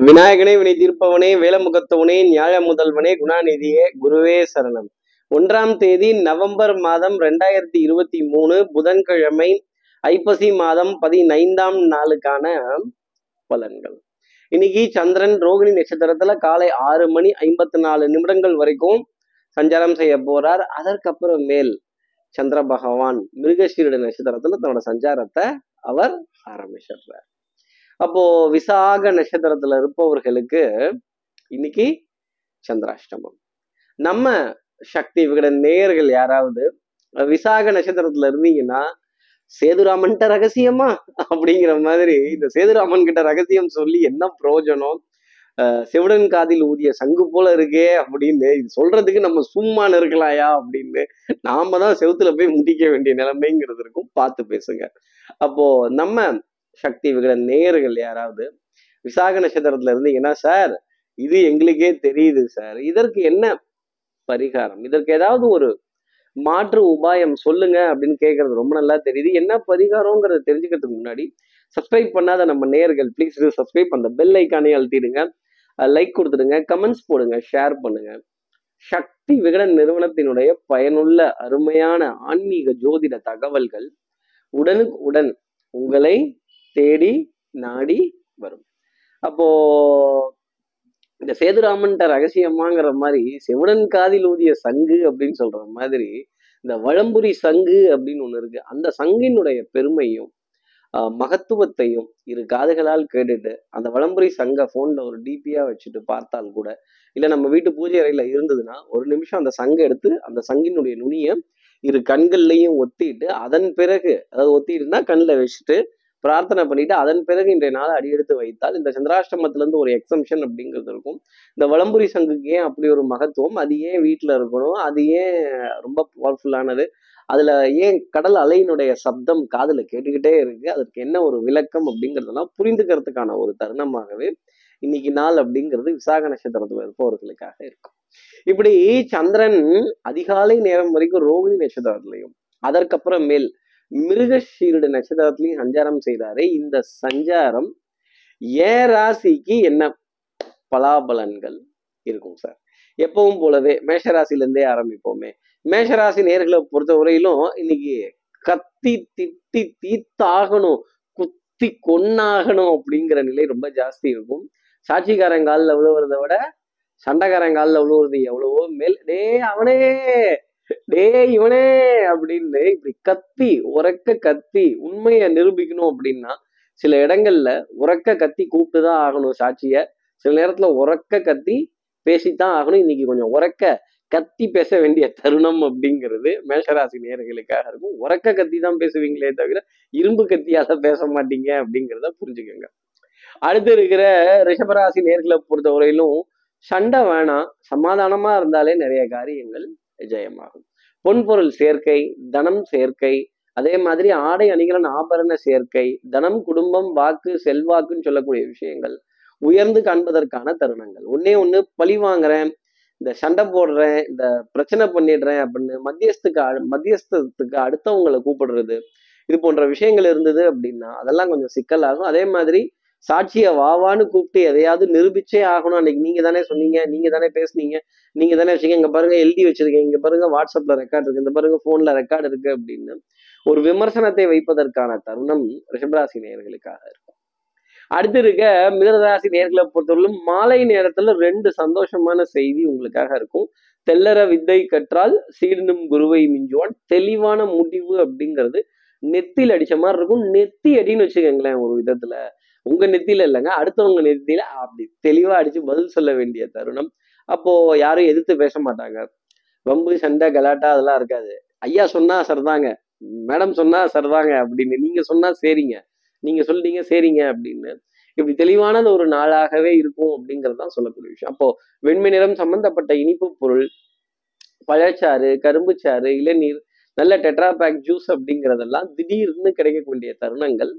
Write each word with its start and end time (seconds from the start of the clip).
விநாயகனே 0.00 0.56
வினை 0.56 0.72
தீர்ப்பவனே 0.72 1.28
வேலமுகத்தவனே 1.42 2.14
ஞாழ 2.32 2.52
முதல்வனே 2.58 3.10
குணாநிதியே 3.18 3.82
குருவே 4.02 4.44
சரணம். 4.54 4.86
ஒன்றாம் 5.34 5.76
தேதி 5.76 6.22
நவம்பர் 6.22 6.78
மாதம் 6.78 7.18
ரெண்டாயிரத்தி 7.18 7.78
இருபத்தி 7.80 8.22
மூணு 8.22 8.68
புதன்கிழமை 8.72 9.64
ஐப்பசி 10.00 10.52
மாதம் 10.52 10.98
பதினைந்தாம் 11.00 11.74
நாளுக்கான 11.74 12.54
பலன்கள். 13.54 13.96
இன்னைக்கு 14.48 14.88
சந்திரன் 14.90 15.36
ரோகிணி 15.38 15.72
நட்சத்திரத்துல 15.72 16.36
காலை 16.36 16.70
ஆறு 16.70 17.10
மணி 17.10 17.30
ஐம்பத்தி 17.40 17.80
நாலு 17.80 18.08
நிமிடங்கள் 18.08 18.56
வரைக்கும் 18.56 19.06
சஞ்சாரம் 19.60 19.94
செய்ய 19.94 20.16
போறார். 20.16 20.60
அதற்கப்புறம் 20.60 21.44
மேல் 21.44 21.80
சந்திர 22.28 22.62
பகவான் 22.62 23.28
மிருகசீரட 23.42 24.00
நட்சத்திரத்துல 24.06 24.58
தன்னோட 24.62 24.78
சஞ்சாரத்தை 24.90 25.54
அவர் 25.80 26.24
ஆரம்பிச்சிடுறார். 26.50 27.26
அப்போ 28.04 28.22
விசாக 28.50 29.12
நட்சத்திரத்துல 29.12 29.76
இருப்பவர்களுக்கு 29.78 30.62
இன்னைக்கு 31.48 31.86
சந்திராஷ்டமம். 32.64 33.36
நம்ம 33.98 34.26
சக்தி 34.84 35.28
விகட 35.28 35.50
நேயர்கள் 35.50 36.08
யாராவது 36.08 36.62
விசாக 37.12 37.72
நட்சத்திரத்துல 37.72 38.28
இருந்தீங்கன்னா 38.32 38.82
சேதுராமன்ட்ட 39.52 40.28
ரகசியமா? 40.34 40.88
அப்படிங்கிற 41.34 41.72
மாதிரி 41.82 42.16
இந்த 42.16 42.46
சேதுராமன் 42.48 43.04
கிட்ட 43.04 43.22
ரகசியம் 43.22 43.68
சொல்லி 43.68 44.00
என்ன 44.00 44.28
பிரயோஜனம்? 44.42 44.98
அஹ் 45.58 45.82
செவிடன் 45.92 46.28
காதில் 46.28 46.62
ஊதிய 46.62 46.90
சங்கு 46.92 47.24
போல 47.32 47.56
இருக்கே 47.56 47.88
அப்படின்னு 48.02 48.48
இது 48.58 48.68
சொல்றதுக்கு 48.76 49.20
நம்ம 49.20 49.40
சும்மா 49.40 49.86
இருக்கலாயா 49.88 50.48
அப்படின்னு 50.58 51.02
நாம 51.42 51.78
தான் 51.78 51.98
செவுத்துல 52.00 52.30
போய் 52.36 52.54
முட்டிக்க 52.56 52.90
வேண்டிய 52.90 53.14
நிலைமைங்கிறது 53.14 53.82
இருக்கும். 53.84 54.10
பார்த்து 54.12 54.44
பேசுங்க. 54.48 54.86
அப்போ 55.38 55.66
நம்ம 55.90 56.16
சக்தி 56.74 57.08
விகட 57.14 57.34
நேயர்கள் 57.36 57.96
யாராவது 57.96 58.44
விசாக 59.04 59.40
நட்சத்திரத்துல 59.40 59.94
இருந்தீங்கன்னா 59.94 60.32
சார் 60.32 60.82
இது 61.14 61.42
எங்களுக்கே 61.42 61.90
தெரியுது 62.02 62.44
சார் 62.44 62.78
இதற்கு 62.80 63.20
என்ன 63.22 63.44
பரிகாரம்? 64.28 64.82
இதற்கு 64.84 65.12
ஏதாவது 65.12 65.48
ஒரு 65.48 65.68
மாற்று 66.36 66.80
உபாயம் 66.94 67.32
சொல்லுங்க 67.32 67.78
அப்படின்னு 67.92 68.16
கேட்கறது 68.24 68.54
ரொம்ப 68.54 68.80
நல்லா 68.80 68.96
தெரியுது. 69.04 69.32
என்ன 69.32 69.62
பரிகாரங்கிறத 69.66 70.42
தெரிஞ்சுக்கிறதுக்கு 70.48 70.98
முன்னாடி 70.98 71.24
சப்ஸ்கிரைப் 71.76 72.10
பண்ணாத 72.16 72.44
நம்ம 72.44 72.66
நேர்கள் 72.66 73.10
ப்ளீஸ் 73.16 73.38
சப்ஸ்கிரைப் 73.58 73.96
அந்த 73.96 74.08
பெல் 74.08 74.34
ஐக்கானே 74.34 74.72
அழுத்திடுங்க. 74.78 75.20
லைக் 75.78 76.16
கொடுத்துடுங்க. 76.18 76.56
கமெண்ட்ஸ் 76.72 77.04
போடுங்க. 77.06 77.36
ஷேர் 77.52 77.74
பண்ணுங்க. 77.82 78.12
சக்தி 78.78 79.34
விகடன் 79.40 79.74
நிறுவனத்தினுடைய 79.78 80.52
பயனுள்ள 80.66 81.32
அருமையான 81.32 82.08
ஆன்மீக 82.30 82.72
ஜோதிட 82.72 83.16
தகவல்கள் 83.22 83.86
உடனுக்கு 84.50 84.96
உடன் 84.98 85.38
உங்களை 85.70 86.16
தேடி 86.76 87.12
நாடி 87.54 87.98
வரும். 88.38 88.64
அப்போ 89.22 89.46
இந்த 91.20 91.32
சேதுராமன்ட்ட 91.40 92.04
ரகசியமாங்கிற 92.14 92.88
மாதிரி 93.02 93.24
செவுடன் 93.46 93.84
காதில் 93.94 94.28
ஊதிய 94.30 94.52
சங்கு 94.66 94.96
அப்படின்னு 95.08 95.36
சொல்ற 95.42 95.60
மாதிரி 95.78 96.08
இந்த 96.64 96.74
வளம்புரி 96.86 97.30
சங்கு 97.44 97.78
அப்படின்னு 97.94 98.24
ஒண்ணு 98.26 98.40
இருக்கு. 98.42 98.60
அந்த 98.72 98.88
சங்கினுடைய 99.00 99.58
பெருமையும் 99.76 100.30
மகத்துவத்தையும் 101.20 102.08
இரு 102.24 102.42
காதுகளால் 102.52 103.04
கேட்டுட்டு 103.12 103.52
அந்த 103.76 103.88
வளம்புரி 103.94 104.28
சங்க 104.40 104.66
போன்ல 104.74 105.04
ஒரு 105.08 105.18
டிபியா 105.26 105.62
வச்சுட்டு 105.68 106.00
பார்த்தால் 106.10 106.50
கூட 106.52 106.68
இல்ல 107.16 107.28
நம்ம 107.28 107.48
வீட்டு 107.48 107.70
பூஜை 107.78 107.98
அறையில 108.02 108.24
இருந்ததுன்னா 108.32 108.76
ஒரு 108.94 109.04
நிமிஷம் 109.06 109.40
அந்த 109.40 109.52
சங்கை 109.60 109.82
எடுத்து 109.86 110.10
அந்த 110.28 110.40
சங்கினுடைய 110.48 110.96
நுனியை 110.96 111.34
இரு 111.84 112.00
கண்கள்லையும் 112.10 112.76
ஒத்திட்டு 112.82 113.28
அதன் 113.44 113.68
பிறகு 113.80 114.12
அதாவது 114.32 114.52
ஒத்திட்டுனா 114.56 115.00
கண்ணில் 115.10 115.40
வச்சுட்டு 115.40 115.76
பிரார்த்தனை 116.24 116.62
பண்ணிட்டு 116.64 116.94
அதன் 116.94 117.22
பிறகு 117.24 117.50
இன்றைய 117.50 117.72
நாள் 117.78 117.94
அடியெடுத்து 117.96 118.34
வைத்தால் 118.36 118.74
இந்த 118.74 118.90
சந்திராஷ்டமத்திலேருந்து 118.96 119.80
ஒரு 119.82 119.90
எக்ஸம்ஷன் 119.98 120.42
அப்படிங்கிறது 120.46 120.90
இருக்கும். 120.94 121.18
இந்த 121.56 121.66
வளம்புரி 121.74 122.06
சங்குக்கு 122.14 122.50
ஏன் 122.56 122.66
அப்படி 122.68 122.88
ஒரு 122.88 123.04
மகத்துவம்? 123.06 123.54
அது 123.54 123.78
ஏன் 123.80 124.00
வீட்டில் 124.00 124.34
இருக்கணும்? 124.38 124.76
அது 124.88 125.02
ஏன் 125.22 125.38
ரொம்ப 125.80 126.08
பவர்ஃபுல்லானது 126.14 126.86
அதில் 127.26 127.54
ஏன் 127.76 127.98
கடல் 128.10 128.34
அலையினுடைய 128.34 128.92
சப்தம் 129.04 129.42
காதில் 129.46 129.88
கேட்டுக்கிட்டே 129.92 130.32
இருக்கு? 130.40 130.66
அதற்கு 130.70 130.98
என்ன 131.00 131.16
ஒரு 131.22 131.38
விளக்கம் 131.40 131.86
அப்படிங்கிறதெல்லாம் 131.86 132.50
புரிந்துக்கிறதுக்கான 132.58 133.36
ஒரு 133.36 133.54
தருணமாகவே 133.64 134.28
இன்னைக்கு 134.82 135.10
நாள் 135.12 135.36
அப்படிங்கிறது 135.36 135.90
விசாக 135.92 136.28
நட்சத்திரத்துல 136.28 136.84
இருப்பவர்களுக்காக 136.86 137.56
இருக்கும். 137.68 137.94
இப்படி 138.46 138.72
சந்திரன் 139.06 139.60
அதிகாலை 140.00 140.56
நேரம் 140.60 140.90
வரைக்கும் 140.90 141.26
ரோகிணி 141.28 141.56
நட்சத்திரத்திலையும் 141.64 142.32
அதற்கப்புறம் 142.62 143.24
மேல் 143.26 143.46
மிருகஷீருட 143.92 144.86
நட்சத்திரத்திலையும் 144.96 145.60
சஞ்சாரம் 145.62 146.00
செய்கிறாரு 146.06 146.42
இந்த 146.58 146.76
சஞ்சாரம் 147.02 147.70
ஏ 148.66 148.74
ராசிக்கு 148.86 149.56
என்ன 149.62 149.82
பலாபலன்கள் 150.72 151.58
இருக்கும் 152.06 152.36
சார்? 152.36 152.58
எப்பவும் 152.98 153.38
போலவே 153.38 153.74
மேஷராசிலேருந்தே 153.88 154.64
ஆரம்பிப்போமே. 154.72 155.30
மேஷராசி 155.64 156.22
நேர்களை 156.22 156.58
பொறுத்த 156.70 156.92
வரையிலும் 156.96 157.42
இன்னைக்கு 157.54 157.94
கத்தி 158.44 158.94
திட்டி 159.18 159.62
தீத்தாகணும் 159.84 160.80
குத்தி 161.18 161.68
கொன்னாகணும் 161.88 162.72
அப்படிங்கிற 162.76 163.18
நிலை 163.22 163.44
ரொம்ப 163.44 163.66
ஜாஸ்தி 163.70 164.08
இருக்கும். 164.08 164.44
சாட்சிக்காரங்காலில் 164.88 165.76
விழுவுறத 165.78 166.16
விட 166.20 166.34
சண்டைக்காரங்காலில் 167.06 167.82
விழுவுறது 167.84 168.18
எவ்வளவோ 168.30 168.62
மேல். 168.80 168.96
டே 169.06 169.20
அவனே! 169.50 169.76
டே 170.86 171.30
இவனே 171.30 171.80
அப்படின்னு 172.06 172.70
இப்படி 172.70 172.96
கத்தி 173.02 173.62
உறக்க 173.62 174.18
கத்தி 174.18 174.74
உண்மையை 174.74 175.32
நிரூபிக்கணும் 175.32 175.94
அப்படின்னா 175.94 176.30
சில 176.72 177.06
இடங்கள்ல 177.06 177.64
உறக்க 177.80 178.16
கத்தி 178.16 178.48
கூப்பிட்டுதான் 178.50 179.02
ஆகணும் 179.04 179.30
சாட்சிய. 179.42 179.84
சில 180.14 180.46
நேரத்துல 180.46 180.74
உறக்க 180.84 181.22
கத்தி 181.22 181.72
பேசித்தான் 182.10 182.54
ஆகணும். 182.58 182.74
இன்னைக்கு 182.74 183.04
கொஞ்சம் 183.04 183.34
உறக்க 183.34 183.76
கத்தி 184.08 184.48
பேச 184.48 184.80
வேண்டிய 184.80 185.12
தருணம் 185.22 185.62
அப்படிங்கிறது 185.62 186.30
மேஷராசி 186.48 186.98
நேர்களுக்காக 187.02 187.68
இருக்கும். 187.68 188.08
உறக்க 188.08 188.34
கத்தி 188.34 188.58
தான் 188.58 188.76
பேசுவீங்களே 188.76 189.32
தவிர 189.32 189.64
இரும்பு 189.90 190.26
கத்தியால 190.26 190.78
பேச 190.78 191.06
மாட்டீங்க 191.06 191.64
அப்படிங்கிறத 191.64 192.10
புரிஞ்சுக்கோங்க. 192.20 192.66
அடுத்து 193.38 193.72
இருக்கிற 193.72 194.02
ரிஷபராசி 194.44 195.00
நேர்களை 195.04 195.38
பொறுத்தவரையிலும் 195.50 196.20
சண்டை 196.58 197.00
வேணாம். 197.00 197.46
சமாதானமா 197.74 198.36
இருந்தாலே 198.36 198.76
நிறைய 198.76 199.06
காரியங்கள் 199.10 199.68
ஜெயமாகும் 200.12 200.64
பொன்பொருள் 201.04 201.52
சேர்க்கை 201.60 202.00
தனம் 202.30 202.62
சேர்க்கை 202.62 203.14
அதே 203.56 203.74
மாதிரி 203.76 204.08
ஆடை 204.10 204.46
அணிகலன் 204.50 204.88
ஆபரண 204.98 205.32
சேர்க்கை 205.46 205.86
தனம் 206.10 206.38
குடும்பம் 206.44 206.90
வாக்கு 206.92 207.32
செல்வாக்குன்னு 207.46 208.06
சொல்லக்கூடிய 208.08 208.42
விஷயங்கள் 208.46 208.94
உயர்ந்து 209.42 209.80
காண்பதற்கான 209.80 210.48
தருணங்கள். 210.60 211.04
ஒன்னே 211.14 211.32
ஒன்று 211.42 211.58
பழி 211.76 211.96
வாங்குறேன் 211.98 212.50
இந்த 213.00 213.12
சண்டை 213.12 213.44
போடுறேன் 213.46 213.98
இந்த 214.10 214.24
பிரச்சனை 214.52 214.84
பண்ணிடுறேன் 214.86 215.40
அப்படின்னு 215.44 215.78
மத்தியஸ்துக்கு 215.88 216.42
மத்தியஸ்தத்துக்கு 216.74 217.56
அடுத்தவங்களை 217.66 218.18
கூப்பிடுறது 218.26 218.76
இது 219.28 219.36
போன்ற 219.40 219.62
விஷயங்கள் 219.66 220.08
இருந்தது 220.12 220.42
அப்படின்னா 220.52 220.90
அதெல்லாம் 221.00 221.30
கொஞ்சம் 221.32 221.52
சிக்கலாகும். 221.56 222.08
அதே 222.12 222.24
மாதிரி 222.24 222.60
சாட்சியை 223.08 223.50
வாவான்னு 223.60 224.04
கூப்பிட்டு 224.08 224.40
எதையாவது 224.50 224.84
நிரூபிச்சே 224.96 225.40
ஆகணும். 225.54 225.78
அன்னைக்கு 225.80 226.02
நீங்க 226.06 226.20
தானே 226.22 226.42
சொன்னீங்க 226.50 226.78
நீங்க 226.92 227.08
தானே 227.10 227.28
பேசுனீங்க 227.38 227.78
நீங்க 228.16 228.34
தானே 228.36 228.52
வச்சீங்க 228.54 228.76
இங்க 228.80 228.90
பாருங்க 228.96 229.16
எழுதி 229.24 229.42
வச்சிருக்கேன் 229.48 229.86
இங்க 229.88 229.98
பாருங்க 229.98 230.26
வாட்ஸ்அப்ல 230.34 230.76
ரெக்கார்ட் 230.82 231.06
இருக்கு 231.06 231.24
இந்த 231.24 231.32
பாருங்க 231.38 231.58
போன்ல 231.64 231.94
ரெக்கார்டு 232.00 232.28
இருக்கு 232.30 232.50
அப்படின்னு 232.56 232.94
ஒரு 233.46 233.60
விமர்சனத்தை 233.60 234.24
வைப்பதற்கான 234.32 234.98
தருணம் 235.06 235.46
ரிஷபராசி 235.74 236.18
நேயர்களுக்காக 236.24 236.82
இருக்கும். 236.90 237.16
அடுத்து 237.90 238.18
இருக்க 238.18 238.44
மிதனராசி 238.78 239.28
நேர்களை 239.36 239.64
பொறுத்தவரையிலும் 239.72 240.18
மாலை 240.28 240.58
நேரத்துல 240.64 241.14
ரெண்டு 241.24 241.48
சந்தோஷமான 241.62 242.22
செய்தி 242.36 242.62
உங்களுக்காக 242.64 243.10
இருக்கும். 243.20 243.46
தெல்லற 243.86 244.28
வித்தை 244.28 244.58
கற்றால் 244.66 245.14
சீடனும் 245.38 245.82
குருவை 245.86 246.20
மிஞ்சுவான். 246.34 246.74
தெளிவான 246.86 247.44
முடிவு 247.56 247.94
அப்படிங்கிறது 248.04 248.60
நெத்தியில் 249.02 249.54
அடிச்ச 249.56 249.76
மாதிரி 249.76 249.98
இருக்கும். 250.00 250.24
நெத்தி 250.36 250.72
அடின்னு 250.80 251.06
வச்சுக்கோங்களேன் 251.06 251.60
ஒரு 251.64 251.74
விதத்துல. 251.80 252.14
உங்க 252.66 252.84
நெத்தியில 252.94 253.26
இல்லைங்க 253.28 253.50
அடுத்தவங்க 253.60 254.00
நெத்தியில 254.08 254.42
அப்படி 254.62 254.84
தெளிவா 255.06 255.34
அடிச்சு 255.40 255.60
பதில் 255.70 255.94
சொல்ல 255.96 256.10
வேண்டிய 256.20 256.42
தருணம். 256.56 256.90
அப்போ 257.28 257.52
யாரும் 257.84 258.08
எதிர்த்து 258.12 258.34
பேச 258.42 258.54
மாட்டாங்க. 258.66 258.98
வம்பு 259.66 259.92
சண்டை 260.04 260.26
கலாட்டா 260.36 260.68
அதெல்லாம் 260.74 260.98
இருக்காது. 261.00 261.32
ஐயா 261.66 261.84
சொன்னா 261.96 262.16
சரிதாங்க 262.30 262.68
மேடம் 263.30 263.54
சொன்னா 263.60 263.80
சரிதாங்க 263.94 264.32
அப்படின்னு 264.42 264.76
நீங்க 264.84 265.00
சொன்னா 265.10 265.28
சரிங்க 265.44 265.76
நீங்க 266.24 266.40
சொல்லிட்டீங்க 266.48 266.82
சரிங்க 266.90 267.22
அப்படின்னு. 267.32 267.70
இப்படி 268.18 268.34
தெளிவானது 268.42 268.88
ஒரு 268.96 269.04
நாளாகவே 269.14 269.70
இருக்கும் 269.82 270.12
அப்படிங்கிறது 270.16 270.58
தான் 270.62 270.74
சொல்லக்கூடிய 270.76 271.10
விஷயம். 271.14 271.32
அப்போ 271.34 271.46
வெண்மை 271.86 272.10
நிறம் 272.14 272.36
சம்பந்தப்பட்ட 272.42 272.92
இனிப்பு 273.02 273.28
பொருள் 273.42 273.66
பழச்சாறு 274.70 275.30
கரும்புச்சாறு 275.44 276.10
இளநீர் 276.20 276.60
நல்ல 276.98 277.12
டெட்ரா 277.24 277.48
பேக் 277.60 277.78
ஜூஸ் 277.88 278.08
அப்படிங்கிறதெல்லாம் 278.14 278.88
திடீர்னு 278.96 279.50
கிடைக்கக்கூடிய 279.58 280.10
தருணங்கள். 280.22 280.72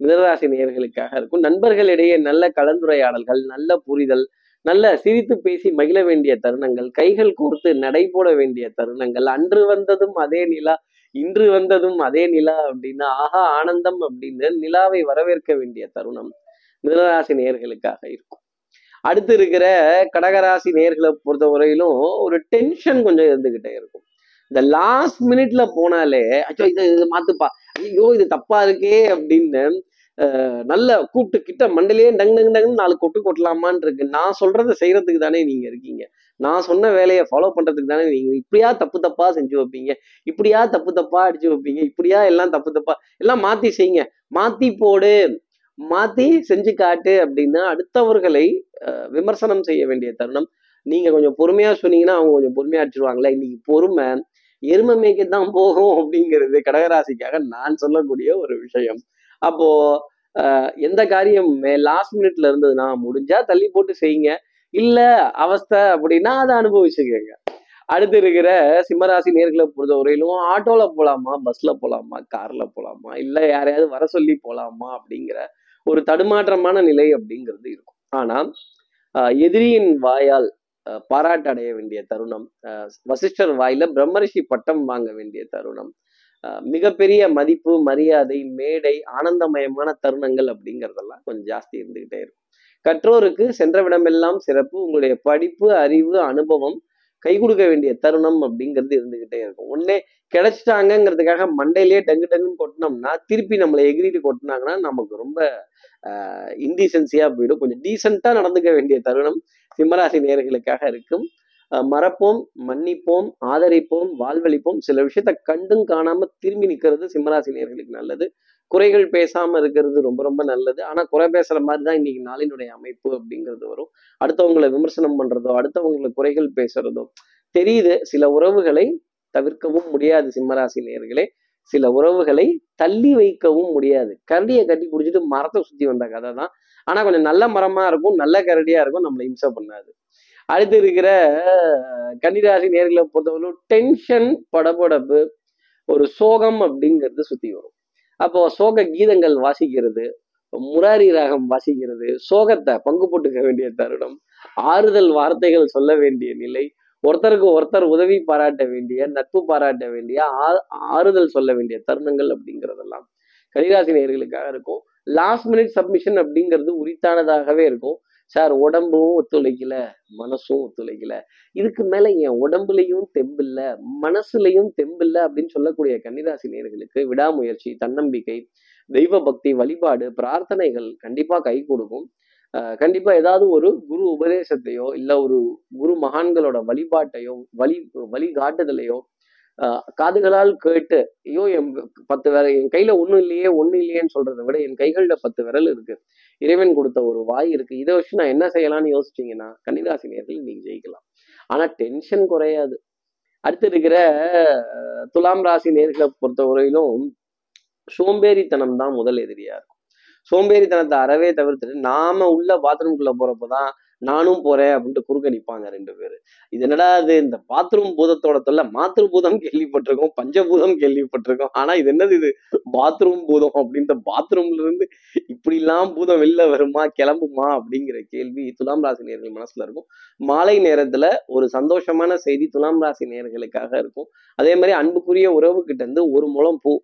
மிதராசி 0.00 0.46
நேயர்களுக்காக 0.54 1.12
இருக்கும். 1.20 1.44
நண்பர்களிடையே 1.46 2.16
நல்ல 2.28 2.44
கலந்துரையாடல்கள் 2.58 3.42
நல்ல 3.54 3.76
புரிதல் 3.88 4.24
நல்ல 4.64 4.84
சிரித்து 5.04 5.34
பேசி 5.46 5.68
மகிழ 5.78 5.98
வேண்டிய 6.08 6.34
தருணங்கள் 6.44 6.88
கைகள் 6.98 7.32
கோர்த்து 7.40 7.70
நடைபோட 7.84 8.28
வேண்டிய 8.40 8.66
தருணங்கள். 8.78 9.26
அன்று 9.36 9.62
வந்ததும் 9.72 10.16
அதே 10.24 10.42
நிலா 10.52 10.74
இன்று 11.14 11.46
வந்ததும் 11.56 11.98
அதே 12.06 12.22
நிலா 12.26 12.54
அப்படின்னா 12.70 13.08
ஆஹா 13.24 13.42
ஆனந்தம் 13.58 14.00
அப்படின்னு 14.06 14.48
நிலாவை 14.62 15.00
வரவேற்க 15.10 15.50
வேண்டிய 15.60 15.84
தருணம் 15.96 16.30
மிதராசி 16.84 17.34
நேயர்களுக்காக 17.40 18.00
இருக்கும். 18.14 18.40
அடுத்து 19.04 19.32
இருக்கிற 19.38 19.64
கடகராசி 20.14 20.70
நேர்களை 20.78 21.10
பொறுத்த 21.26 21.46
வரையிலும் 21.54 21.98
ஒரு 22.24 22.36
டென்ஷன் 22.54 23.00
கொஞ்சம் 23.06 23.28
இருந்துகிட்டே 23.32 23.72
இருக்கும். 23.80 24.04
இந்த 24.50 24.60
லாஸ்ட் 24.76 25.20
மினிட்ல 25.30 25.62
போனாலே 25.78 26.24
அச்சோ 26.48 26.64
இது 26.72 26.82
இது 26.94 27.06
மாத்துப்பா. 27.14 27.48
ஐயோ 27.74 28.06
இது 28.16 28.24
தப்பா 28.34 28.58
இருக்கே 28.66 28.98
அப்படின்னு 29.14 29.62
நல்ல 30.70 30.88
கூப்பிட்டு 31.12 31.38
கிட்ட 31.46 31.64
மண்டலே 31.76 32.04
டங் 32.18 32.34
டங் 32.36 32.52
டங்னு 32.56 32.80
நாலு 32.80 32.94
கொட்டு 33.00 33.20
கொட்டலாமான் 33.22 33.80
இருக்கு 33.84 34.04
நான் 34.16 34.36
சொல்றதை 34.40 34.74
செய்யறதுக்கு 34.80 35.20
தானே 35.24 35.40
நீங்க 35.48 35.64
இருக்கீங்க. 35.70 36.02
நான் 36.40 36.66
சொன்ன 36.68 36.90
வேலையை 36.98 37.22
ஃபாலோ 37.30 37.48
பண்றதுக்கு 37.56 37.92
தானே 37.92 38.04
நீங்க 38.12 38.30
இப்படியா 38.42 38.68
தப்பு 38.82 38.98
தப்பா 39.06 39.26
செஞ்சு 39.38 39.56
வைப்பீங்க? 39.60 39.92
இப்படியா 40.30 40.60
தப்பு 40.74 40.92
தப்பா 40.98 41.20
அடிச்சு 41.28 41.48
வைப்பீங்க? 41.52 41.80
இப்படியா 41.90 42.20
எல்லாம் 42.30 42.52
தப்பு 42.54 42.70
தப்பா 42.76 42.94
எல்லாம் 43.22 43.42
மாத்தி 43.46 43.70
செய்யுங்க. 43.78 44.04
மாத்தி 44.38 44.68
போடு. 44.82 45.14
மாத்தி 45.78 46.26
செஞ்சு 46.50 46.74
காட்டு 46.82 47.14
அப்படின்னா 47.24 47.62
அடுத்தவர்களை 47.72 48.46
விமர்சனம் 49.16 49.66
செய்ய 49.68 49.82
வேண்டிய 49.90 50.10
தருணம். 50.20 50.48
நீங்க 50.86 51.08
கொஞ்சம் 51.16 51.36
பொறுமையா 51.40 51.70
சொன்னீங்கன்னா 51.82 52.16
அவங்க 52.18 52.32
கொஞ்சம் 52.36 52.56
பொறுமையா 52.58 52.82
அடிச்சிருவாங்களே. 52.84 53.32
இன்னைக்கு 53.36 53.58
பொறுமை 53.72 54.06
எருமை 54.72 54.94
மேய்க்கத்தான் 55.02 55.48
போகும் 55.56 55.94
அப்படிங்கிறது 56.00 56.58
கடகராசிக்காக 56.68 57.38
நான் 57.54 57.80
சொல்லக்கூடிய 57.82 58.30
ஒரு 58.42 58.54
விஷயம். 58.64 59.00
அப்போ 59.42 59.68
எந்த 60.86 61.00
காரியம் 61.12 61.50
லாஸ்ட் 61.88 62.14
மினிட்ல 62.18 62.50
இருந்ததுன்னா 62.50 62.86
முடிஞ்சா 63.04 63.38
தள்ளி 63.50 63.68
போட்டு 63.72 63.94
செய்யுங்க. 64.00 64.30
இல்ல 64.74 64.98
அவஸ்தை 65.44 65.80
அப்படின்னா 65.94 66.32
அதை 66.42 66.54
அனுபவிச்சுக்கோங்க. 66.60 67.32
அடுத்து 67.88 68.16
இருக்கிற 68.22 68.48
சிம்மராசி 68.88 69.30
நேர்களை 69.36 69.64
பொறுத்த 69.66 69.94
வரையிலும் 69.98 70.38
ஆட்டோல 70.52 70.82
போலாமா 70.96 71.32
பஸ்ல 71.46 71.70
போலாமா 71.82 72.18
கார்ல 72.34 72.62
போலாமா 72.76 73.10
இல்ல 73.24 73.38
யாரையாவது 73.54 73.86
வர 73.94 74.04
சொல்லி 74.14 74.34
போலாமா 74.46 74.88
அப்படிங்கிற 74.96 75.38
ஒரு 75.86 76.00
தடுமாற்றமான 76.10 76.76
நிலை 76.88 77.06
அப்படிங்கிறது 77.16 77.68
இருக்கும். 77.74 77.98
ஆனா 78.20 78.38
எதிரியின் 79.46 79.90
வாயால் 80.04 80.48
பாராட்டு 81.08 81.48
அடைய 81.48 81.74
வேண்டிய 81.74 82.04
தருணம். 82.08 82.50
வசிஷ்டர் 83.02 83.56
வாயில 83.56 83.88
பிரம்மரிஷி 83.94 84.42
பட்டம் 84.46 84.84
வாங்க 84.84 85.12
வேண்டிய 85.12 85.46
தருணம். 85.50 85.94
ஆஹ் 86.46 86.60
மிகப்பெரிய 86.60 87.28
மதிப்பு 87.28 87.82
மரியாதை 87.82 88.44
மேடை 88.44 89.02
ஆனந்தமயமான 89.20 89.98
தருணங்கள் 90.06 90.54
அப்படிங்கிறதெல்லாம் 90.54 91.22
கொஞ்சம் 91.24 91.46
ஜாஸ்தி 91.46 91.76
இருந்துகிட்டே 91.76 92.24
இருக்கும். 92.24 92.42
கற்றோருக்கு 92.84 93.52
சென்றவிடமெல்லாம் 93.58 94.36
சிறப்பு. 94.36 94.80
உங்களுடைய 94.80 95.18
படிப்பு 95.22 95.74
அறிவு 95.74 96.20
அனுபவம் 96.20 96.82
கை 97.18 97.38
கொடுக்க 97.38 97.68
வேண்டிய 97.68 97.94
தருணம் 97.94 98.42
அப்படிங்கிறது 98.42 98.94
இருந்துகிட்டே 98.98 99.34
இருக்கும். 99.34 99.76
ஒன்னே 99.76 99.98
கிடைச்சிட்டாங்கங்கிறதுக்காக 100.36 101.48
மண்டையிலேயே 101.58 102.00
டங்கு 102.06 102.26
டங்குன்னு 102.30 102.58
கொட்டினோம்னா 102.58 103.16
திருப்பி 103.26 103.56
நம்மளை 103.56 103.84
எகிரிட்டு 103.90 104.20
கொட்டினாங்கன்னா 104.22 104.78
நமக்கு 104.78 105.16
ரொம்ப 105.16 105.68
இன்டீசென்சியா 106.66 107.32
போயிடும். 107.36 107.58
கொஞ்சம் 107.58 107.82
டீசெண்டா 107.82 108.28
நடந்துக்க 108.28 108.74
வேண்டிய 108.74 109.00
தருணம். 109.00 109.42
சிம்மராசி 109.78 110.18
நேர்களுக்காக 110.26 110.82
இருக்கும். 110.92 111.24
மறப்போம் 111.92 112.40
மன்னிப்போம் 112.68 113.28
ஆதரிப்போம் 113.52 114.10
வாழ்வழிப்போம். 114.22 114.78
சில 114.78 115.04
விஷயத்த 115.04 115.32
கண்டும் 115.42 115.84
காணாம 115.92 116.28
திரும்பி 116.38 116.66
நிற்கிறது 116.70 117.06
சிம்மராசி 117.14 117.52
நேர்களுக்கு 117.58 117.94
நல்லது. 117.98 118.26
குறைகள் 118.72 119.06
பேசாம 119.14 119.58
இருக்கிறது 119.60 119.98
ரொம்ப 120.00 120.20
ரொம்ப 120.22 120.42
நல்லது. 120.44 120.80
ஆனா 120.82 121.02
குறை 121.12 121.26
பேசுற 121.36 121.58
மாதிரி 121.60 121.82
தான் 121.88 121.98
இன்னைக்கு 122.00 122.22
நாளினுடைய 122.30 122.68
அமைப்பு 122.76 123.08
அப்படிங்கிறது 123.18 123.64
வரும். 123.72 123.90
அடுத்தவங்களை 124.20 124.68
விமர்சனம் 124.76 125.18
பண்றதோ 125.20 125.50
அடுத்தவங்களை 125.60 126.10
குறைகள் 126.18 126.48
பேசுறதோ 126.60 127.04
தெரியுது. 127.54 127.94
சில 128.02 128.30
உறவுகளை 128.30 128.86
தவிர்க்கவும் 129.34 129.88
முடியாது 129.90 130.28
சிம்மராசி 130.36 130.80
நேர்களே 130.88 131.24
சில 131.72 131.90
உறவுகளை 131.90 132.46
தள்ளி 132.82 133.12
வைக்கவும் 133.14 133.70
முடியாது. 133.72 134.12
கரடியை 134.32 134.62
கட்டி 134.66 134.86
குடிச்சிட்டு 134.92 135.20
மரத்தை 135.34 135.60
சுத்தி 135.62 135.84
வந்த 135.86 136.06
கதை 136.14 136.30
தான். 136.40 136.52
ஆனா 136.86 137.02
கொஞ்சம் 137.02 137.28
நல்ல 137.28 137.42
மரமா 137.48 137.84
இருக்கும் 137.90 138.16
நல்ல 138.22 138.36
கரடியா 138.48 138.80
இருக்கும் 138.82 139.06
நம்மளை 139.06 139.24
இம்சை 139.30 139.50
பண்ணாது. 139.58 139.90
அடுத்து 140.48 140.76
இருக்கிற 140.76 141.08
கன்னிராசி 142.24 142.66
நேர்களை 142.74 143.04
பொறுத்தவரை 143.12 143.50
டென்ஷன் 143.66 144.28
படபடப்பு 144.56 145.20
ஒரு 145.88 146.04
சோகம் 146.18 146.60
அப்படிங்கிறது 146.66 147.22
சுத்தி 147.30 147.48
வரும். 147.52 147.74
அப்போ 148.20 148.40
சோக 148.58 148.84
கீதங்கள் 148.96 149.36
வாசிக்கிறது 149.46 150.04
முராரி 150.52 151.08
ராகம் 151.12 151.46
வாசிக்கிறது 151.50 152.08
சோகத்தை 152.28 152.74
பங்கு 152.84 153.06
போட்டுக்க 153.12 153.38
வேண்டிய 153.42 153.68
தருணம் 153.76 154.16
ஆறுதல் 154.72 155.10
வார்த்தைகள் 155.12 155.66
சொல்ல 155.66 155.90
வேண்டிய 155.96 156.30
நிலை 156.42 156.64
ஒருத்தருக்கு 157.04 157.48
ஒருத்தர் 157.56 157.86
உதவி 157.94 158.16
பாராட்ட 158.20 158.64
வேண்டிய 158.64 159.06
நட்பு 159.06 159.44
பாராட்ட 159.44 159.84
வேண்டிய 159.88 160.18
ஆறுதல் 160.96 161.26
சொல்ல 161.26 161.52
வேண்டிய 161.54 161.78
தருணங்கள் 161.92 162.30
அப்படிங்கிறதெல்லாம் 162.34 163.06
கன்னிராசி 163.56 163.92
நேர்களுக்காக 163.96 164.46
இருக்கும். 164.48 164.80
லாஸ்ட் 165.18 165.48
மினிட் 165.52 165.74
சப்மிஷன் 165.76 166.18
அப்படிங்கிறது 166.22 166.72
உரித்தானதாகவே 166.82 167.64
இருக்கும். 167.64 167.96
சார் 168.26 168.52
உடம்பும் 168.52 169.10
ஒத்துழைக்கல 169.18 169.74
மனசும் 170.20 170.60
ஒத்துழைக்கல. 170.64 171.14
இதுக்கு 171.52 171.82
மேல 171.84 172.08
என் 172.26 172.38
உடம்புலையும் 172.44 173.06
தெம்பில்ல 173.18 173.60
மனசுலையும் 174.04 174.70
தெம்பில்ல 174.82 175.16
அப்படின்னு 175.26 175.54
சொல்லக்கூடிய 175.56 175.96
கன்னிராசி 176.04 176.48
நேர்களுக்கு 176.54 177.02
விடாமுயற்சி 177.08 177.72
தன்னம்பிக்கை 177.74 178.38
தெய்வ 178.90 179.20
பக்தி 179.22 179.52
வழிபாடு 179.54 180.06
பிரார்த்தனைகள் 180.22 180.88
கண்டிப்பா 180.98 181.38
கை 181.38 181.56
கொடுக்கும். 181.66 182.06
கண்டிப்பா 182.82 183.12
ஏதாவது 183.20 183.44
ஒரு 183.56 183.68
குரு 183.88 184.04
உபதேசத்தையோ 184.16 184.86
இல்ல 185.00 185.12
ஒரு 185.24 185.38
குரு 185.80 185.94
மகான்களோட 186.04 186.58
வழிபாட்டையோ 186.70 187.34
வழி 187.60 187.76
வழிகாட்டுதலையோ 188.14 188.98
காதுகளால் 190.00 190.52
கேட்டு 190.64 190.98
ஐயோ 191.28 191.42
என் 191.56 191.68
பத்து 192.10 192.28
விரல் 192.34 192.56
என் 192.60 192.70
கையில 192.74 192.92
ஒண்ணும் 193.02 193.20
இல்லையே 193.24 193.48
ஒண்ணு 193.60 193.76
இல்லையேன்னு 193.82 194.14
சொல்றதை 194.16 194.44
விட 194.46 194.56
என் 194.66 194.78
கைகள்ல 194.80 195.14
பத்து 195.24 195.40
விரல் 195.46 195.68
இருக்கு. 195.72 195.94
இறைவன் 196.42 196.72
கொடுத்த 196.78 196.98
ஒரு 197.10 197.20
வாய் 197.30 197.50
இருக்கு. 197.56 197.74
இதை 197.82 197.92
வச்சு 197.96 198.18
நான் 198.20 198.32
என்ன 198.34 198.46
செய்யலாம்னு 198.54 198.94
யோசிச்சீங்கன்னா 198.96 199.48
கன்னிராசி 199.66 200.08
நேர்கள் 200.14 200.40
நீங்க 200.48 200.62
ஜெயிக்கலாம். 200.68 201.04
ஆனா 201.50 201.64
டென்ஷன் 201.82 202.24
குறையாது. 202.32 202.76
அடுத்து 203.44 203.66
இருக்கிற 203.72 203.96
துலாம் 205.14 205.44
ராசி 205.48 205.70
நேர்களை 205.78 206.08
பொறுத்தவரையிலும் 206.22 206.98
சோம்பேறித்தனம் 207.88 208.76
தான் 208.82 208.94
முதல் 209.00 209.18
எதிரியா 209.24 209.54
இருக்கும். 209.58 209.73
சோம்பேறித்தனத்தை 210.30 210.98
அறவே 211.04 211.30
தவிர்த்துட்டு 211.30 211.86
நாம 211.90 212.28
உள்ள 212.36 212.60
பாத்ரூம்குள்ள 212.66 213.12
போறப்பதான் 213.22 213.70
நானும் 214.02 214.40
போறேன் 214.42 214.72
அப்படின்ட்டு 214.74 215.06
குறுக்க 215.08 215.28
நிற்பாங்க 215.30 215.66
ரெண்டு 215.74 215.92
பேரு. 215.98 216.16
இது 216.52 216.62
என்னடா 216.62 216.98
இது? 216.98 217.14
இந்த 217.16 217.36
பாத்ரூம் 217.52 217.92
பூதத்தோட 217.98 218.38
தொல்ல 218.46 218.62
மாத்ரு 218.76 219.04
பூதம் 219.12 219.38
கேள்விப்பட்டிருக்கோம் 219.44 220.12
பஞ்சபூதம் 220.20 220.74
கேள்விப்பட்டிருக்கோம். 220.82 221.52
ஆனா 221.52 221.74
இது 221.74 221.88
என்னது 221.92 222.10
இது? 222.10 222.30
பாத்ரூம் 222.76 223.22
பூதம் 223.28 223.56
அப்படின்ற 223.60 223.94
பாத்ரூம்ல 224.10 224.60
இருந்து 224.66 224.86
இப்படி 225.26 225.56
எல்லாம் 225.62 225.92
பூதம் 225.94 226.20
வெளில 226.22 226.48
வருமா 226.50 226.84
கிளம்புமா 227.00 227.48
அப்படிங்கிற 227.58 228.00
கேள்வி 228.14 228.44
துலாம் 228.58 228.84
ராசி 228.86 229.04
நேர்கள் 229.10 229.36
மனசுல 229.38 229.64
இருக்கும். 229.66 229.86
மாலை 230.20 230.56
நேரத்துல 230.58 231.06
ஒரு 231.26 231.48
சந்தோஷமான 231.56 232.14
செய்தி 232.14 232.48
துலாம் 232.48 232.82
ராசி 232.86 233.06
நேர்களுக்காக 233.12 233.72
இருக்கும். 233.78 234.08
அதே 234.38 234.54
மாதிரி 234.54 234.72
அன்புக்குரிய 234.72 235.30
உறவு 235.32 235.62
கிட்ட 235.64 235.82
இருந்து 235.84 236.10
ஒரு 236.10 236.26
முழம் 236.26 236.60
பூ 236.62 236.74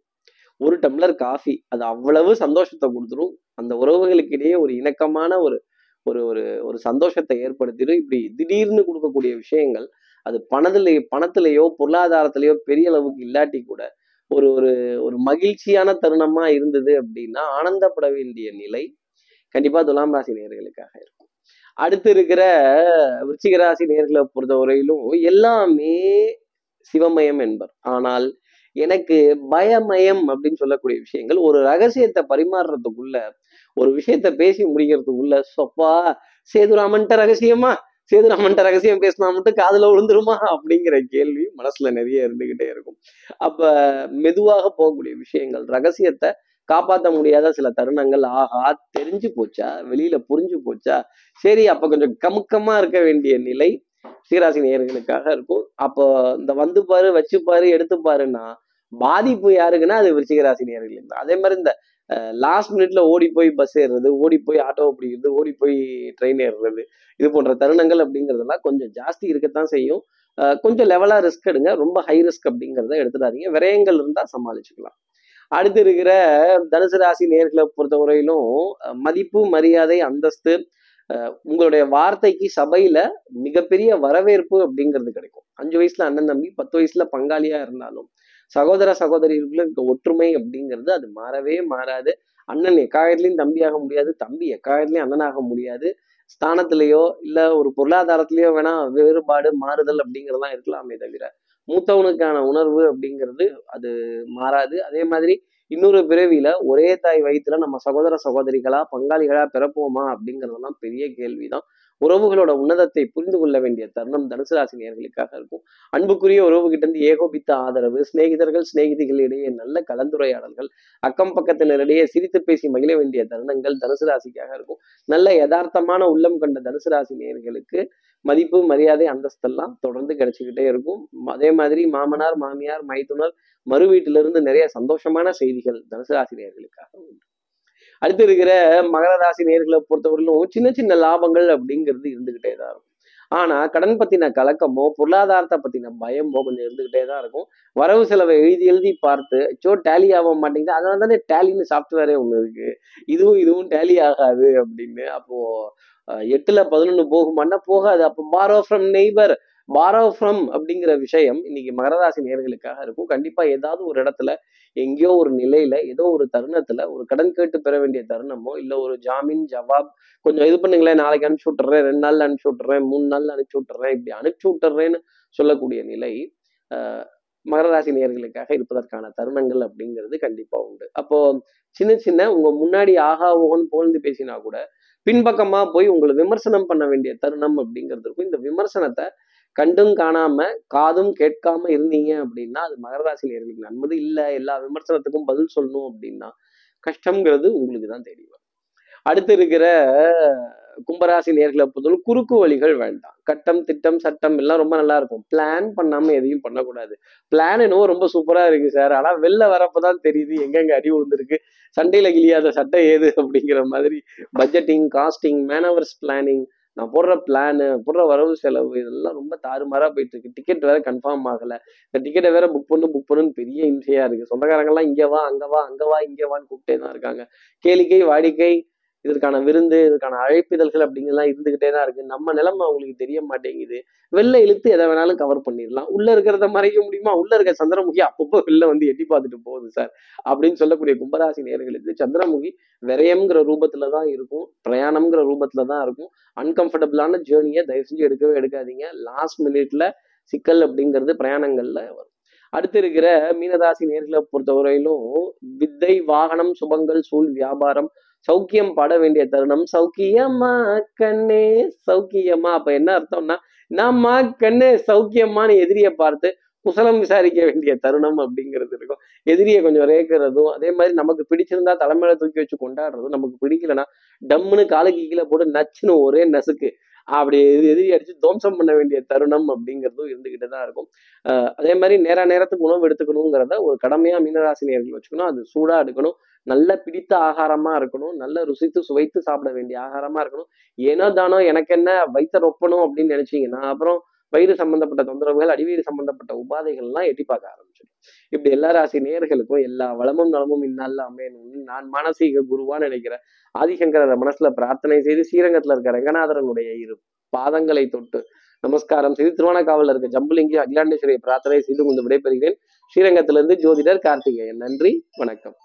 ஒரு 0.61 0.76
டம்ளர் 0.85 1.14
காஃபி 1.25 1.55
அது 1.69 1.83
அவ்வளவு 1.85 2.31
சந்தோஷத்தை 2.37 2.87
கொடுத்துரும். 2.88 3.33
அந்த 3.55 3.73
உறவுகளுக்கு 3.83 4.35
இடையே 4.38 4.55
ஒரு 4.55 4.73
இணக்கமான 4.81 5.33
ஒரு 5.40 5.59
ஒரு 6.07 6.21
ஒரு 6.26 6.43
ஒரு 6.69 6.79
சந்தோஷத்தை 6.88 7.37
ஏற்படுத்திடும் 7.47 8.00
இப்படி 8.02 8.21
திடீர்னு 8.38 8.83
கொடுக்கக்கூடிய 8.88 9.33
விஷயங்கள் 9.37 9.87
அது 10.26 10.38
பணத்துல 10.55 10.93
பணத்திலேயோ 11.14 11.64
பொருளாதாரத்திலேயோ 11.81 12.55
பெரிய 12.69 12.88
அளவுக்கு 12.90 13.21
இல்லாட்டி 13.29 13.61
கூட 13.64 13.83
ஒரு 14.31 14.47
ஒரு 14.57 14.71
ஒரு 15.02 15.17
மகிழ்ச்சியான 15.29 15.95
தருணமா 16.02 16.45
இருந்தது 16.57 16.93
அப்படின்னா 17.02 17.43
ஆனந்தப்பட 17.59 18.07
வேண்டிய 18.17 18.49
நிலை 18.52 18.83
கண்டிப்பா 19.55 19.81
துலாம் 19.83 20.14
ராசி 20.14 20.33
நேர்களுக்காக 20.33 20.93
இருக்கும். 21.05 21.29
அடுத்து 21.79 22.09
இருக்கிற 22.11 22.43
விருச்சிக 23.26 23.57
ராசி 23.57 23.85
நேர்களை 23.93 24.23
பொறுத்தவரையிலும் 24.35 25.05
எல்லாமே 25.31 25.95
சிவமயம் 26.95 27.40
என்பர். 27.47 27.73
ஆனால் 27.95 28.26
எனக்கு 28.77 29.17
பயமயம் 29.53 30.25
அப்படின்னு 30.33 30.57
சொல்லக்கூடிய 30.57 30.99
விஷயங்கள் 31.00 31.39
ஒரு 31.41 31.59
ரகசியத்தை 31.62 32.23
பரிமாறுறதுக்குள்ள 32.33 33.17
ஒரு 33.77 33.91
விஷயத்த 33.99 34.29
பேசி 34.37 34.62
முடிக்கிறதுக்குள்ள 34.65 35.37
சொப்பா 35.55 35.93
சேதுராமன்ட்ட 36.50 37.17
ரகசியமா 37.17 37.73
சேதுராமன்ட்ட 38.12 38.62
ரகசியம் 38.62 39.03
பேசினா 39.03 39.27
மட்டும் 39.31 39.59
காதுல 39.59 39.89
விழுந்துருமா 39.91 40.37
அப்படிங்கிற 40.53 40.97
கேள்வி 41.11 41.45
மனசுல 41.59 41.91
நிறைய 41.91 42.27
இருந்துகிட்டே 42.27 42.67
இருக்கும். 42.71 42.97
அப்ப 43.41 43.61
மெதுவாக 44.25 44.65
போகக்கூடிய 44.79 45.15
விஷயங்கள் 45.17 45.65
ரகசியத்தை 45.69 46.31
காப்பாற்ற 46.69 47.09
முடியாத 47.11 47.47
சில 47.53 47.69
தருணங்கள் 47.79 48.25
ஆஹா 48.35 48.62
தெரிஞ்சு 48.99 49.29
போச்சா 49.37 49.69
வெளியில 49.91 50.17
புரிஞ்சு 50.29 50.59
போச்சா 50.67 50.97
சரி 51.45 51.65
அப்ப 51.67 51.89
கொஞ்சம் 51.89 52.15
கமுக்கமா 52.27 52.75
இருக்க 52.79 53.00
வேண்டிய 53.00 53.35
நிலை 53.49 53.71
சீராசி 54.30 54.61
நேயர்களுக்காக 54.64 55.26
இருக்கும். 55.37 55.64
அப்போ 55.87 56.04
இந்த 56.40 56.52
வந்து 56.62 56.80
பாரு 56.90 57.09
வச்சு 57.19 57.38
பாரு 57.49 57.66
எடுத்து 57.76 57.97
பாருன்னா 58.09 58.45
பாதிப்பு 58.92 59.49
யாருக்குன்னா 59.61 59.97
அது 60.02 60.09
விருச்சிக 60.16 60.42
நேர்களுக்கு 60.71 61.11
தான். 61.12 61.23
அதே 61.25 61.35
மாதிரி 61.42 61.59
இந்த 61.61 61.73
லாஸ்ட் 62.45 62.73
மினிட்ல 62.75 63.00
ஓடி 63.12 63.26
போய் 63.37 63.50
பஸ் 63.59 63.76
ஏறுறது 63.83 64.09
ஓடி 64.23 64.38
போய் 64.47 64.61
ஆட்டோவை 64.69 64.92
பிடிக்கிறது 64.97 65.28
ஓடி 65.40 65.52
போய் 65.61 65.76
ட்ரெயின் 66.19 66.40
ஏறுறது 66.47 66.83
இது 67.21 67.28
போன்ற 67.35 67.52
தருணங்கள் 67.61 68.02
அப்படிங்கிறதெல்லாம் 68.04 68.64
கொஞ்சம் 68.66 68.90
ஜாஸ்தி 68.99 69.26
இருக்கத்தான் 69.33 69.71
செய்யும். 69.75 70.02
கொஞ்சம் 70.64 70.88
லெவலா 70.92 71.16
ரிஸ்க் 71.26 71.50
எடுங்க. 71.52 71.71
ரொம்ப 71.83 71.99
ஹை 72.09 72.16
ரிஸ்க் 72.28 72.49
அப்படிங்கிறத 72.50 72.97
எடுத்துடாதீங்க. 73.02 73.49
விரயங்கள் 73.57 73.99
இருந்தா 74.02 74.23
சமாளிச்சுக்கலாம். 74.35 74.97
அடுத்து 75.52 75.80
இருக்கிற 75.85 76.11
தனுசு 76.73 76.99
ராசி 77.02 77.25
நேர்களை 77.35 77.64
பொறுத்தவரையிலும் 77.76 78.50
மதிப்பு 79.07 79.40
மரியாதை 79.54 79.99
அந்தஸ்து 80.09 80.52
உங்களுடைய 81.43 81.83
வார்த்தைக்கு 81.95 82.47
சபையில 82.57 82.99
மிகப்பெரிய 83.45 83.90
வரவேற்பு 84.05 84.57
அப்படிங்கிறது 84.67 85.11
கிடைக்கும். 85.11 85.47
அஞ்சு 85.55 85.76
வயசுல 85.81 86.07
அண்ணன் 86.09 86.31
தம்பி 86.31 86.49
பத்து 86.57 86.75
வயசுல 86.79 87.05
பங்காளியா 87.14 87.59
இருந்தாலும் 87.67 88.09
சகோதர 88.52 88.90
சகோதரிகளுக்குள்ள 89.00 89.64
இருக்க 89.64 89.83
ஒற்றுமை 89.93 90.29
அப்படிங்கிறது 90.38 90.90
அது 90.99 91.07
மாறவே 91.19 91.57
மாறாது. 91.73 92.12
அண்ணன் 92.49 92.79
எக்காலத்திலையும் 92.85 93.40
தம்பியாக 93.43 93.76
முடியாது 93.83 94.11
தம்பி 94.25 94.47
எக்காலத்திலையும் 94.57 95.07
அண்ணனாக 95.07 95.40
முடியாது. 95.50 95.88
ஸ்தானத்திலேயோ 96.35 97.05
இல்ல 97.26 97.38
ஒரு 97.57 97.69
பொருளாதாரத்திலேயோ 97.79 98.50
வேணா 98.57 98.73
வேறுபாடு 98.97 99.49
மாறுதல் 99.64 100.02
அப்படிங்கிறதெல்லாம் 100.05 100.55
இருக்கலாமே 100.57 100.97
தவிர 100.97 101.25
மூத்தவனுக்கான 101.69 102.37
உணர்வு 102.50 102.83
அப்படிங்கிறது 102.90 103.45
அது 103.75 103.90
மாறாது. 104.38 104.76
அதே 104.88 105.02
மாதிரி 105.05 105.35
இன்னொரு 105.71 105.99
பிறவியில 105.99 106.49
ஒரே 106.62 106.97
தாய் 106.97 107.21
வயிற்றுல 107.23 107.59
நம்ம 107.59 107.77
சகோதர 107.79 108.15
சகோதரிகளா 108.25 108.81
பங்காளிகளா 108.93 109.45
பிறப்போமா 109.55 110.05
அப்படிங்கிறதெல்லாம் 110.12 110.79
பெரிய 110.81 111.05
கேள்விதான். 111.15 111.65
உறவுகளோட 112.00 112.50
உன்னதத்தை 112.62 113.02
புரிந்து 113.14 113.38
கொள்ள 113.40 113.57
வேண்டிய 113.64 113.85
தருணம் 113.97 114.26
தனுசு 114.30 114.54
ராசி 114.57 114.75
நேர்களுக்காக 114.83 115.30
இருக்கும். 115.38 115.62
அன்புக்குரிய 115.92 116.40
உறவுகிட்ட 116.49 116.85
இருந்து 116.87 117.02
ஏகோபித்த 117.11 117.50
ஆதரவு 117.66 118.00
சிநேகிதர்கள் 118.11 118.66
சிநேகிதிகளிடையே 118.71 119.49
நல்ல 119.61 119.83
கலந்துரையாடல்கள் 119.90 120.69
அக்கம் 121.02 121.35
பக்கத்தினரிடையே 121.37 122.04
சிரித்து 122.14 122.40
பேசி 122.49 122.69
மகிழ 122.76 122.90
வேண்டிய 123.00 123.25
தருணங்கள் 123.33 123.76
தனுசு 123.83 124.07
ராசிக்காக 124.11 124.50
இருக்கும். 124.59 124.80
நல்ல 125.09 125.28
யதார்த்தமான 125.40 126.02
உள்ளம் 126.14 126.38
கண்ட 126.38 126.61
தனுசு 126.69 126.90
ராசி 126.95 127.16
நேர்களுக்கு 127.23 127.80
மதிப்பு 128.25 128.59
மரியாதை 128.71 129.07
அந்தஸ்தெல்லாம் 129.12 129.75
தொடர்ந்து 129.80 130.14
கிடைச்சிக்கிட்டே 130.14 130.64
இருக்கும். 130.73 131.02
அதே 131.37 131.50
மாதிரி 131.61 131.85
மாமனார் 131.97 132.38
மாமியார் 132.45 132.85
மைத்துனர் 132.92 133.35
மறு 133.66 133.87
வீட்டிலிருந்து 133.92 134.40
நிறைய 134.49 134.66
சந்தோஷமான 134.76 135.28
செய்திகள் 135.42 135.80
தனுசு 135.92 136.14
ராசி 136.19 136.37
அடுத்து 138.02 138.23
இருக்கிற 138.28 138.52
மகர 138.95 139.12
ராசி 139.23 139.42
நேர்களை 139.50 139.78
பொறுத்தவரையிலும் 139.90 140.52
சின்ன 140.54 140.69
சின்ன 140.78 140.97
லாபங்கள் 141.07 141.49
அப்படிங்கிறது 141.57 142.09
இருந்துகிட்டே 142.14 142.52
தான் 142.61 142.71
இருக்கும். 142.73 142.87
ஆனா 143.38 143.57
கடன் 143.75 143.99
பத்தின 143.99 144.28
கலக்கமோ 144.38 144.85
பொருளாதாரத்தை 144.99 145.57
பத்தின 145.64 145.90
பயமோ 146.02 146.38
கொஞ்சம் 146.47 146.64
இருந்துகிட்டே 146.66 147.02
தான் 147.11 147.21
இருக்கும். 147.23 147.47
வரவு 147.76 148.04
செலவை 148.11 148.35
எழுதி 148.45 148.64
எழுதி 148.73 148.92
பார்த்து 149.07 149.40
சோ 149.64 149.73
டேலி 149.88 150.09
ஆக 150.19 150.33
மாட்டேங்குது. 150.42 150.75
அதனால 150.78 150.99
தானே 151.04 151.19
டேலின்னு 151.33 151.66
சாஃப்ட்வேரே 151.73 152.16
ஒண்ணு 152.23 152.40
இருக்கு. 152.42 152.71
இதுவும் 153.14 153.38
இதுவும் 153.45 153.69
டேலி 153.75 153.97
ஆகாது 154.09 154.49
அப்படின்னு. 154.62 155.07
அப்போ 155.19 155.38
எட்டுல 156.37 156.61
பதினொன்னு 156.73 157.04
போகுமான்னா 157.14 157.59
போகாது. 157.71 158.02
அப்போ 158.09 158.23
borrow 158.35 158.59
from 158.69 158.88
neighbour 158.99 159.35
borrow 159.71 160.12
from 160.19 160.41
அப்படிங்கிற 160.53 160.99
விஷயம் 160.99 161.45
இன்னைக்கு 161.45 161.83
மகரராசி 161.83 162.21
நேர்களுக்காக 162.27 162.83
இருக்கும். 162.83 163.07
கண்டிப்பா 163.07 163.43
ஏதாவது 163.45 163.85
ஒரு 163.85 164.03
இடத்துல 164.03 164.35
எங்கேயோ 164.75 165.15
ஒரு 165.15 165.31
நிலையில 165.31 165.87
ஏதோ 165.87 166.05
ஒரு 166.05 166.29
தருணத்துல 166.37 166.93
ஒரு 166.93 167.05
கடன் 167.05 167.33
கேட்டு 167.33 167.61
பெற 167.61 167.79
வேண்டிய 167.79 168.05
தருணமோ 168.09 168.59
இல்ல 168.59 168.79
ஒரு 168.81 168.99
ஜாமீன் 168.99 169.45
ஜவாப் 169.53 169.89
கொஞ்சம் 170.21 170.47
இது 170.47 170.57
பண்ணுங்களேன் 170.57 170.95
நாளைக்கு 170.95 171.27
அனுப்பிச்சு 171.29 171.50
விட்டுறேன் 171.50 171.83
ரெண்டு 171.83 171.99
நாள் 171.99 172.19
அனுப்பிச்சு 172.19 172.50
விட்டுறேன் 172.50 172.85
மூணு 172.87 173.07
நாள் 173.07 173.29
அனுப்பிச்சு 173.29 173.59
விட்டுறேன் 173.61 173.95
இப்படி 173.97 174.12
அனுப்பிச்சு 174.21 174.49
விட்டுறேன்னு 174.49 175.00
சொல்லக்கூடிய 175.29 175.83
நிலை 175.83 176.37
ஆஹ் 176.71 177.07
மகர 177.47 177.69
ராசி 177.71 177.93
இருப்பதற்கான 178.49 179.12
தருணங்கள் 179.21 179.62
அப்படிங்கிறது 179.69 180.17
கண்டிப்பா 180.17 180.59
உண்டு. 180.59 180.91
அப்போ 180.93 181.41
சின்ன 181.71 181.97
சின்ன 181.97 182.33
உங்க 182.33 182.49
முன்னாடி 182.62 182.99
ஆகா 182.99 183.37
ஓகன் 183.37 183.67
புகழ்ந்து 183.71 184.00
பேசினா 184.03 184.43
கூட 184.43 184.69
பின்பக்கமா 185.07 185.71
போய் 185.73 185.89
உங்களை 185.89 186.15
விமர்சனம் 186.15 186.67
பண்ண 186.67 186.87
வேண்டிய 186.87 187.17
தருணம் 187.19 187.59
அப்படிங்கிறது 187.59 188.07
இருக்கும். 188.07 188.25
இந்த 188.25 188.39
விமர்சனத்தை 188.39 189.07
கண்டும் 189.57 189.92
காணாம 190.00 190.47
காதும் 190.75 191.12
கேட்காம 191.21 191.71
இருந்தீங்க 191.76 192.11
அப்படின்னா 192.25 192.61
அது 192.66 192.76
மகர 192.85 193.00
ராசியில் 193.09 193.37
இருக்கு 193.37 193.66
நன்மது 193.66 193.95
இல்லை. 194.04 194.26
எல்லா 194.40 194.54
விமர்சனத்துக்கும் 194.66 195.28
பதில் 195.30 195.54
சொல்லணும் 195.57 195.88
அப்படின்னா 195.90 196.28
கஷ்டங்கிறது 196.87 197.47
உங்களுக்கு 197.59 197.88
தான் 197.88 198.09
தெரியும் 198.11 198.38
அடுத்து 199.07 199.33
இருக்கிற 199.38 199.64
கும்பராசி 200.88 201.30
நேர்களை 201.38 201.64
பொறுத்தவரை 201.64 201.97
குறுக்கு 202.09 202.35
வழிகள் 202.42 202.75
வேண்டாம். 202.83 203.14
கட்டம் 203.28 203.61
திட்டம் 203.69 203.99
சட்டம் 204.04 204.37
எல்லாம் 204.42 204.61
ரொம்ப 204.62 204.75
நல்லா 204.76 204.97
இருக்கும். 205.00 205.23
பிளான் 205.33 205.66
பண்ணாம 205.78 206.12
எதையும் 206.19 206.42
பண்ணக்கூடாது. 206.45 206.95
பிளான் 207.33 207.62
என்னவோ 207.66 207.85
ரொம்ப 207.92 208.07
சூப்பரா 208.14 208.42
இருக்கு 208.50 208.69
சார் 208.76 208.92
ஆனா 208.99 209.11
வெளில 209.25 209.49
வரப்பதான் 209.54 209.99
தெரியுது 210.07 210.35
எங்கெங்க 210.47 210.75
அடி 210.78 210.90
விழுந்திருக்கு. 210.95 211.38
சண்டையில 211.76 212.09
கிளியாத 212.16 212.52
சட்டை 212.59 212.80
ஏது 212.92 213.09
அப்படிங்கிற 213.23 213.61
மாதிரி 213.75 213.99
பட்ஜெட்டிங் 214.38 214.87
காஸ்டிங் 214.99 215.42
மேனவர்ஸ் 215.52 215.95
பிளானிங் 216.04 216.45
நான் 216.77 216.91
போடுற 216.93 217.12
பிளானு 217.27 217.67
போடுற 217.87 218.03
வரவு 218.07 218.35
செலவு 218.37 218.73
இதெல்லாம் 218.81 219.17
ரொம்ப 219.21 219.35
தாறுமாறா 219.43 219.87
போயிட்டு 219.95 220.15
இருக்கு 220.15 220.35
டிக்கெட் 220.35 220.67
வேற 220.69 220.79
கன்ஃபார்ம் 220.89 221.27
ஆகல. 221.33 221.55
இந்த 221.87 221.99
டிக்கெட்டை 222.05 222.31
வேற 222.33 222.47
புக் 222.55 222.71
பண்ணு 222.73 222.89
புக் 222.95 223.09
பண்ணுன்னு 223.09 223.39
பெரிய 223.41 223.61
இம்சையா 223.73 224.05
இருக்கு. 224.09 224.31
சொந்தக்காரங்க 224.33 224.73
எல்லாம் 224.73 224.89
இங்க 224.91 225.07
வா 225.09 225.21
அங்க 225.31 225.47
வா 225.47 225.61
அங்க 225.71 225.85
வா 225.87 225.99
இங்க 226.09 226.23
வான்னு 226.31 226.49
கூப்பிட்டே 226.50 226.77
தான் 226.83 226.93
இருக்காங்க. 226.95 227.23
கேளிக்கை 227.65 228.00
வாடிக்கை 228.12 228.53
இதற்கான 229.04 229.40
விருந்து 229.40 229.87
இதற்கான 229.87 230.19
அழைப்பிதழ்கள் 230.25 230.85
அப்படிங்கலாம் 230.87 231.28
இருந்துகிட்டே 231.30 231.71
தான் 231.71 231.83
இருக்கு. 231.83 232.02
நம்ம 232.04 232.33
நிலைமை 232.33 232.62
அவங்களுக்கு 232.66 232.97
தெரிய 232.97 233.23
மாட்டேங்குது. 233.23 233.78
வெளில 234.16 234.40
இழுத்து 234.40 234.71
எதை 234.71 234.87
வேணாலும் 234.87 235.14
கவர் 235.14 235.42
பண்ணிடலாம். 235.47 235.88
உள்ள 235.88 236.14
இருக்கிறத 236.14 236.49
மறைக்க 236.50 236.83
முடியுமா? 236.83 237.14
உள்ள 237.14 237.33
இருக்க 237.35 237.54
சந்திரமுகி 237.64 238.02
அப்பப்போ 238.09 238.40
வெளில 238.49 238.66
வந்து 238.66 238.87
எட்டி 238.87 239.07
பார்த்துட்டு 239.09 239.40
போகுது 239.45 239.71
சார் 239.71 239.90
அப்படின்னு 240.30 240.52
சொல்லக்கூடிய 240.52 240.97
கும்பராசி 241.02 241.42
நேர்களுக்கு 241.49 241.97
சந்திரமுகி 242.02 242.52
விரயம்ங்கிற 242.83 243.40
ரூபத்துல 243.50 243.90
தான் 243.90 244.07
இருக்கும். 244.07 244.47
பிரயாணம்ங்கிற 244.69 245.23
ரூபத்துல 245.30 245.66
தான் 245.66 245.83
இருக்கும். 245.83 246.11
அன்கம்ஃபர்டபுளான 246.37 247.21
ஜேர்னியை 247.30 247.64
தயவு 247.64 247.88
செஞ்சு 247.90 248.07
எடுக்கவே 248.09 248.35
எடுக்காதீங்க. 248.42 248.87
லாஸ்ட் 248.92 249.42
மினிட்ல 249.47 249.90
சிக்கல் 250.25 250.62
அப்படிங்கிறது 250.66 251.12
பிரயாணங்கள்ல 251.21 251.80
வரும். 251.88 252.07
அடுத்து 252.52 252.78
இருக்கிற 252.78 253.33
மீனராசி 253.40 253.85
நேர்களை 253.90 254.21
பொறுத்தவரையிலும் 254.33 255.04
வித்தை 255.40 256.00
வாகனம் 256.00 256.52
சுபங்கள் 256.61 257.00
சூழ் 257.00 257.28
வியாபாரம் 257.33 257.90
சௌக்கியம் 258.29 258.73
பாட 258.79 258.93
வேண்டிய 259.03 259.23
தருணம். 259.35 259.65
சௌக்கியமா 259.75 260.53
கண்ணே 261.00 261.47
சௌக்கியமா. 261.89 262.50
அப்ப 262.59 262.71
என்ன 262.81 262.91
அர்த்தம்னா 262.99 263.37
நாம 263.71 264.12
கண்ணே 264.45 264.71
சௌக்கியமான 264.91 265.49
எதிரியை 265.65 265.93
பார்த்து 266.03 266.29
குசலம் 266.67 266.99
விசாரிக்க 267.03 267.41
வேண்டிய 267.49 267.73
தருணம் 267.85 268.19
அப்படிங்கிறது 268.25 268.75
இருக்கும். 268.79 269.00
எதிரியை 269.27 269.61
கொஞ்சம் 269.67 269.87
ரேக்கிறதும் 269.91 270.50
அதே 270.57 270.71
மாதிரி 270.79 270.95
நமக்கு 271.00 271.23
பிடிச்சிருந்தா 271.31 271.73
தலைமையில 271.83 272.17
தூக்கி 272.23 272.41
வச்சு 272.43 272.57
கொண்டாடுறதும் 272.65 273.15
நமக்கு 273.17 273.37
பிடிக்கலன்னா 273.45 273.85
டம்முன்னு 274.23 274.65
காலுக்கு 274.75 275.03
கீழே 275.11 275.25
போட்டு 275.31 275.47
நச்சுன்னு 275.57 275.95
ஒரே 276.07 276.23
நசுக்கு. 276.35 276.71
அப்படி 277.09 277.39
எதிரி 277.71 277.85
அடிச்சு 277.97 278.15
துவம்சம் 278.25 278.59
பண்ண 278.59 278.73
வேண்டிய 278.79 278.99
தருணம் 279.12 279.49
அப்படிங்கிறதும் 279.55 280.11
இருந்துகிட்டு 280.12 280.49
தான் 280.55 280.65
இருக்கும். 280.67 280.89
அதே 281.61 281.73
மாதிரி 281.81 281.97
நேர 282.07 282.19
நேரத்துக்கு 282.33 282.69
உணவு 282.69 282.87
எடுத்துக்கணுங்கிறத 282.89 283.57
ஒரு 283.69 283.77
கடமையா 283.85 284.19
மீனராசினியர்கள் 284.27 284.97
வச்சுக்கணும். 284.97 285.31
அது 285.33 285.41
சூடா 285.55 285.77
எடுக்கணும். 285.85 286.17
நல்ல 286.42 286.76
பிடித்த 286.76 287.16
ஆகாரமா 287.16 287.76
இருக்கணும். 287.76 288.12
நல்ல 288.12 288.44
ருசித்து 288.44 288.82
சுவைத்து 288.82 289.23
சாப்பிட 289.23 289.52
வேண்டிய 289.52 289.80
ஆகாரமா 289.80 290.23
இருக்கணும். 290.25 290.49
ஏனோ 290.75 291.11
தானோ 291.11 291.38
எனக்கு 291.38 291.75
என்ன 291.75 292.04
வயிற்ற 292.04 292.38
ரொப்பணும் 292.38 292.85
அப்படின்னு 292.87 293.14
நினைச்சீங்கன்னா 293.16 293.61
அப்புறம் 293.61 294.04
வயிறு 294.30 294.54
சம்பந்தப்பட்ட 294.54 295.12
தொந்தரவுகள் 295.12 295.49
அடிவயிறு 295.49 295.80
சம்பந்தப்பட்ட 295.80 296.35
உபாதைகள்லாம் 296.35 297.06
எட்டி 297.06 297.25
பார்க்க 297.25 297.54
ஆரம்பிச்சிடும். 297.54 297.92
இப்படி 298.28 298.50
எல்லா 298.50 298.70
ராசி 298.70 299.00
நேர்களுக்கும் 299.00 299.62
எல்லா 299.62 299.92
வளமும் 299.92 300.28
நலமும் 300.28 300.62
இந்நாளில் 300.62 301.02
அமையணும்னு 301.09 301.62
நான் 301.62 301.88
மானசீக 301.92 302.44
குருவான்னு 302.50 302.78
நினைக்கிறேன் 302.78 303.20
ஆதிசங்கர 303.59 304.16
மனசுல 304.16 304.50
பிரார்த்தனை 304.50 305.00
செய்து 305.00 305.25
ஸ்ரீரங்கத்துல 305.30 305.73
இருக்க 305.73 305.90
ரங்கநாதரனுடைய 305.90 306.78
இரு 306.78 306.97
பாதங்களை 307.37 307.88
தொட்டு 307.88 308.25
நமஸ்காரம் 308.61 309.14
செய்து 309.14 309.32
திருவானக்காவலில் 309.32 309.88
இருக்க 309.88 310.20
ஜம்புலிங்கி 310.20 310.56
அகிலாண்டேஸ்வரியை 310.56 311.16
பிரார்த்தனை 311.16 311.61
செய்து 311.61 311.85
கொண்டு 311.85 312.02
விடைபெறுகிறேன். 312.09 312.54
ஸ்ரீரங்கத்திலிருந்து 312.97 313.56
ஜோதிடர் 313.64 313.99
கார்த்திகேயன். 313.99 314.56
நன்றி 314.56 315.06
வணக்கம். 315.16 315.61